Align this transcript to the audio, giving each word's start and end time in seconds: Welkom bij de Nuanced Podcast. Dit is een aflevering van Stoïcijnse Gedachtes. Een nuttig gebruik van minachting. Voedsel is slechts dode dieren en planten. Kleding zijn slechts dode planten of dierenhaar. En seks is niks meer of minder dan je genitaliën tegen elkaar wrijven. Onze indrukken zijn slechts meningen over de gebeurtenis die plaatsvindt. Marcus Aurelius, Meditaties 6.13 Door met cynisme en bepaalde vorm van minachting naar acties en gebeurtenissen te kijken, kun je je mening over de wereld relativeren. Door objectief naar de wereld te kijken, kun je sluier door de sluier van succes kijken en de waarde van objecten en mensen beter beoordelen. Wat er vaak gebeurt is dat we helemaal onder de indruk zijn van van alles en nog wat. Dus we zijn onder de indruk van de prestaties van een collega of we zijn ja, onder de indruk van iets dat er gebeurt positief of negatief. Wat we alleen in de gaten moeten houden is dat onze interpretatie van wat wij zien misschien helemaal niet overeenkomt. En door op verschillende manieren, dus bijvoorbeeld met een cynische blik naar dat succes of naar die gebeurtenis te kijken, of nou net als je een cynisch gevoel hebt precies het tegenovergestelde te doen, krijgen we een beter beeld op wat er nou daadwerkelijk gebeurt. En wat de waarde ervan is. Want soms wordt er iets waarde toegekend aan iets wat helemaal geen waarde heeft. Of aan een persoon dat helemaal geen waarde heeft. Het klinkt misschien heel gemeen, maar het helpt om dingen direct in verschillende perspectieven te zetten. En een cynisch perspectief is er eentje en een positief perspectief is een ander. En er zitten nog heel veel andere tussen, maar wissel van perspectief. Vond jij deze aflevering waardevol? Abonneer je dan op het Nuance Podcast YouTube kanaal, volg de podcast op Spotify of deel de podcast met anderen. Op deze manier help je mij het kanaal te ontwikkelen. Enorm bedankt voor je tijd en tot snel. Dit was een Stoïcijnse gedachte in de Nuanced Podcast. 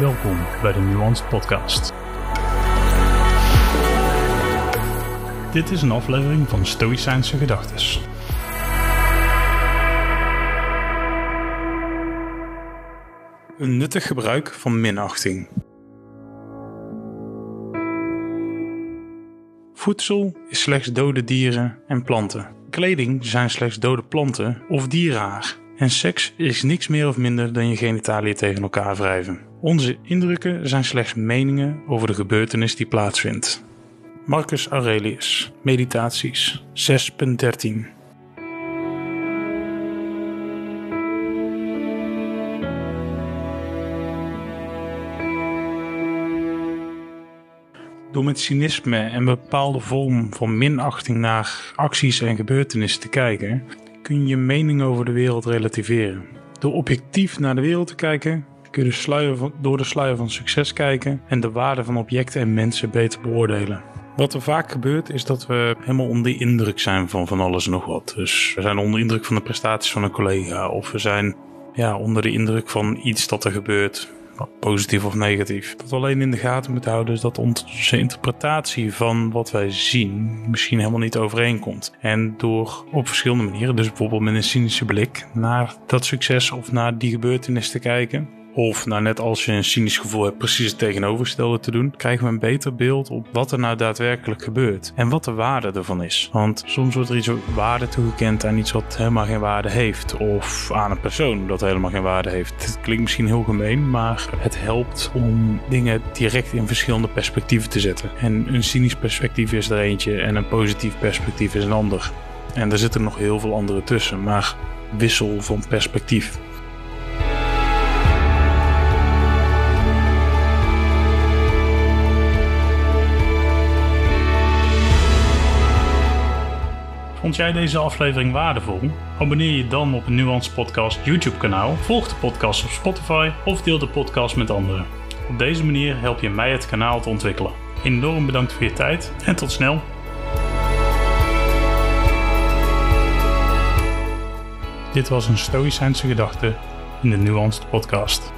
Welkom 0.00 0.36
bij 0.62 0.72
de 0.72 0.80
Nuanced 0.80 1.28
Podcast. 1.28 1.92
Dit 5.52 5.70
is 5.70 5.82
een 5.82 5.90
aflevering 5.90 6.48
van 6.48 6.66
Stoïcijnse 6.66 7.36
Gedachtes. 7.36 8.00
Een 13.58 13.76
nuttig 13.76 14.06
gebruik 14.06 14.52
van 14.52 14.80
minachting. 14.80 15.48
Voedsel 19.74 20.36
is 20.48 20.60
slechts 20.60 20.92
dode 20.92 21.24
dieren 21.24 21.78
en 21.86 22.02
planten. 22.02 22.48
Kleding 22.70 23.26
zijn 23.26 23.50
slechts 23.50 23.78
dode 23.78 24.02
planten 24.02 24.62
of 24.68 24.88
dierenhaar. 24.88 25.56
En 25.76 25.90
seks 25.90 26.34
is 26.36 26.62
niks 26.62 26.88
meer 26.88 27.08
of 27.08 27.16
minder 27.16 27.52
dan 27.52 27.68
je 27.68 27.76
genitaliën 27.76 28.34
tegen 28.34 28.62
elkaar 28.62 28.96
wrijven. 28.96 29.53
Onze 29.64 29.96
indrukken 30.02 30.68
zijn 30.68 30.84
slechts 30.84 31.14
meningen 31.14 31.82
over 31.86 32.06
de 32.06 32.14
gebeurtenis 32.14 32.76
die 32.76 32.86
plaatsvindt. 32.86 33.64
Marcus 34.26 34.68
Aurelius, 34.68 35.52
Meditaties 35.62 36.64
6.13 36.74 37.68
Door 48.12 48.24
met 48.24 48.38
cynisme 48.38 48.98
en 48.98 49.24
bepaalde 49.24 49.80
vorm 49.80 50.34
van 50.34 50.58
minachting 50.58 51.18
naar 51.18 51.72
acties 51.74 52.20
en 52.20 52.36
gebeurtenissen 52.36 53.00
te 53.00 53.08
kijken, 53.08 53.62
kun 54.02 54.20
je 54.20 54.26
je 54.26 54.36
mening 54.36 54.82
over 54.82 55.04
de 55.04 55.12
wereld 55.12 55.44
relativeren. 55.44 56.24
Door 56.58 56.72
objectief 56.72 57.38
naar 57.38 57.54
de 57.54 57.60
wereld 57.60 57.86
te 57.86 57.94
kijken, 57.94 58.44
kun 58.74 58.84
je 58.84 58.90
sluier 58.90 59.36
door 59.60 59.76
de 59.76 59.84
sluier 59.84 60.16
van 60.16 60.30
succes 60.30 60.72
kijken 60.72 61.22
en 61.28 61.40
de 61.40 61.50
waarde 61.50 61.84
van 61.84 61.96
objecten 61.96 62.40
en 62.40 62.54
mensen 62.54 62.90
beter 62.90 63.20
beoordelen. 63.20 63.82
Wat 64.16 64.34
er 64.34 64.42
vaak 64.42 64.70
gebeurt 64.70 65.10
is 65.10 65.24
dat 65.24 65.46
we 65.46 65.76
helemaal 65.80 66.08
onder 66.08 66.32
de 66.32 66.38
indruk 66.38 66.78
zijn 66.78 67.08
van 67.08 67.26
van 67.26 67.40
alles 67.40 67.64
en 67.64 67.70
nog 67.70 67.84
wat. 67.84 68.12
Dus 68.16 68.52
we 68.54 68.62
zijn 68.62 68.78
onder 68.78 68.94
de 68.94 69.00
indruk 69.00 69.24
van 69.24 69.36
de 69.36 69.42
prestaties 69.42 69.92
van 69.92 70.02
een 70.02 70.10
collega 70.10 70.68
of 70.68 70.92
we 70.92 70.98
zijn 70.98 71.36
ja, 71.72 71.96
onder 71.96 72.22
de 72.22 72.30
indruk 72.30 72.70
van 72.70 72.98
iets 73.02 73.28
dat 73.28 73.44
er 73.44 73.52
gebeurt 73.52 74.12
positief 74.60 75.04
of 75.04 75.14
negatief. 75.14 75.74
Wat 75.76 75.90
we 75.90 75.96
alleen 75.96 76.20
in 76.20 76.30
de 76.30 76.36
gaten 76.36 76.72
moeten 76.72 76.90
houden 76.90 77.14
is 77.14 77.20
dat 77.20 77.38
onze 77.38 77.98
interpretatie 77.98 78.94
van 78.94 79.30
wat 79.30 79.50
wij 79.50 79.70
zien 79.70 80.44
misschien 80.50 80.78
helemaal 80.78 80.98
niet 80.98 81.16
overeenkomt. 81.16 81.92
En 82.00 82.34
door 82.36 82.84
op 82.92 83.06
verschillende 83.06 83.44
manieren, 83.44 83.76
dus 83.76 83.88
bijvoorbeeld 83.88 84.22
met 84.22 84.34
een 84.34 84.42
cynische 84.42 84.84
blik 84.84 85.26
naar 85.32 85.74
dat 85.86 86.04
succes 86.04 86.50
of 86.50 86.72
naar 86.72 86.98
die 86.98 87.10
gebeurtenis 87.10 87.70
te 87.70 87.78
kijken, 87.78 88.28
of 88.54 88.86
nou 88.86 89.02
net 89.02 89.20
als 89.20 89.44
je 89.44 89.52
een 89.52 89.64
cynisch 89.64 89.98
gevoel 89.98 90.24
hebt 90.24 90.38
precies 90.38 90.70
het 90.70 90.78
tegenovergestelde 90.78 91.60
te 91.60 91.70
doen, 91.70 91.94
krijgen 91.96 92.24
we 92.26 92.32
een 92.32 92.38
beter 92.38 92.74
beeld 92.74 93.10
op 93.10 93.26
wat 93.32 93.52
er 93.52 93.58
nou 93.58 93.76
daadwerkelijk 93.76 94.42
gebeurt. 94.42 94.92
En 94.94 95.08
wat 95.08 95.24
de 95.24 95.32
waarde 95.32 95.72
ervan 95.72 96.02
is. 96.02 96.28
Want 96.32 96.62
soms 96.66 96.94
wordt 96.94 97.10
er 97.10 97.16
iets 97.16 97.30
waarde 97.54 97.88
toegekend 97.88 98.44
aan 98.44 98.58
iets 98.58 98.72
wat 98.72 98.96
helemaal 98.96 99.24
geen 99.24 99.40
waarde 99.40 99.70
heeft. 99.70 100.16
Of 100.16 100.72
aan 100.72 100.90
een 100.90 101.00
persoon 101.00 101.46
dat 101.46 101.60
helemaal 101.60 101.90
geen 101.90 102.02
waarde 102.02 102.30
heeft. 102.30 102.66
Het 102.66 102.78
klinkt 102.80 103.02
misschien 103.02 103.26
heel 103.26 103.42
gemeen, 103.42 103.90
maar 103.90 104.28
het 104.36 104.60
helpt 104.60 105.10
om 105.14 105.60
dingen 105.68 106.02
direct 106.12 106.52
in 106.52 106.66
verschillende 106.66 107.08
perspectieven 107.08 107.70
te 107.70 107.80
zetten. 107.80 108.10
En 108.20 108.54
een 108.54 108.64
cynisch 108.64 108.96
perspectief 108.96 109.52
is 109.52 109.70
er 109.70 109.78
eentje 109.78 110.20
en 110.20 110.36
een 110.36 110.48
positief 110.48 110.98
perspectief 110.98 111.54
is 111.54 111.64
een 111.64 111.72
ander. 111.72 112.10
En 112.54 112.72
er 112.72 112.78
zitten 112.78 113.02
nog 113.02 113.18
heel 113.18 113.40
veel 113.40 113.54
andere 113.54 113.82
tussen, 113.82 114.22
maar 114.22 114.56
wissel 114.96 115.42
van 115.42 115.64
perspectief. 115.68 116.38
Vond 127.24 127.36
jij 127.36 127.52
deze 127.52 127.78
aflevering 127.78 128.32
waardevol? 128.32 128.80
Abonneer 129.18 129.50
je 129.50 129.66
dan 129.66 129.94
op 129.94 130.04
het 130.04 130.14
Nuance 130.14 130.52
Podcast 130.52 131.04
YouTube 131.04 131.36
kanaal, 131.36 131.74
volg 131.74 132.08
de 132.08 132.14
podcast 132.14 132.64
op 132.64 132.70
Spotify 132.70 133.30
of 133.44 133.62
deel 133.62 133.78
de 133.78 133.88
podcast 133.88 134.36
met 134.36 134.50
anderen. 134.50 134.86
Op 135.28 135.38
deze 135.38 135.64
manier 135.64 136.00
help 136.00 136.20
je 136.20 136.30
mij 136.30 136.52
het 136.52 136.66
kanaal 136.66 137.00
te 137.00 137.08
ontwikkelen. 137.08 137.52
Enorm 137.84 138.26
bedankt 138.26 138.52
voor 138.52 138.62
je 138.64 138.72
tijd 138.72 139.12
en 139.24 139.36
tot 139.36 139.50
snel. 139.50 139.82
Dit 144.92 145.08
was 145.08 145.28
een 145.28 145.38
Stoïcijnse 145.38 146.06
gedachte 146.06 146.54
in 147.02 147.10
de 147.10 147.16
Nuanced 147.16 147.70
Podcast. 147.70 148.32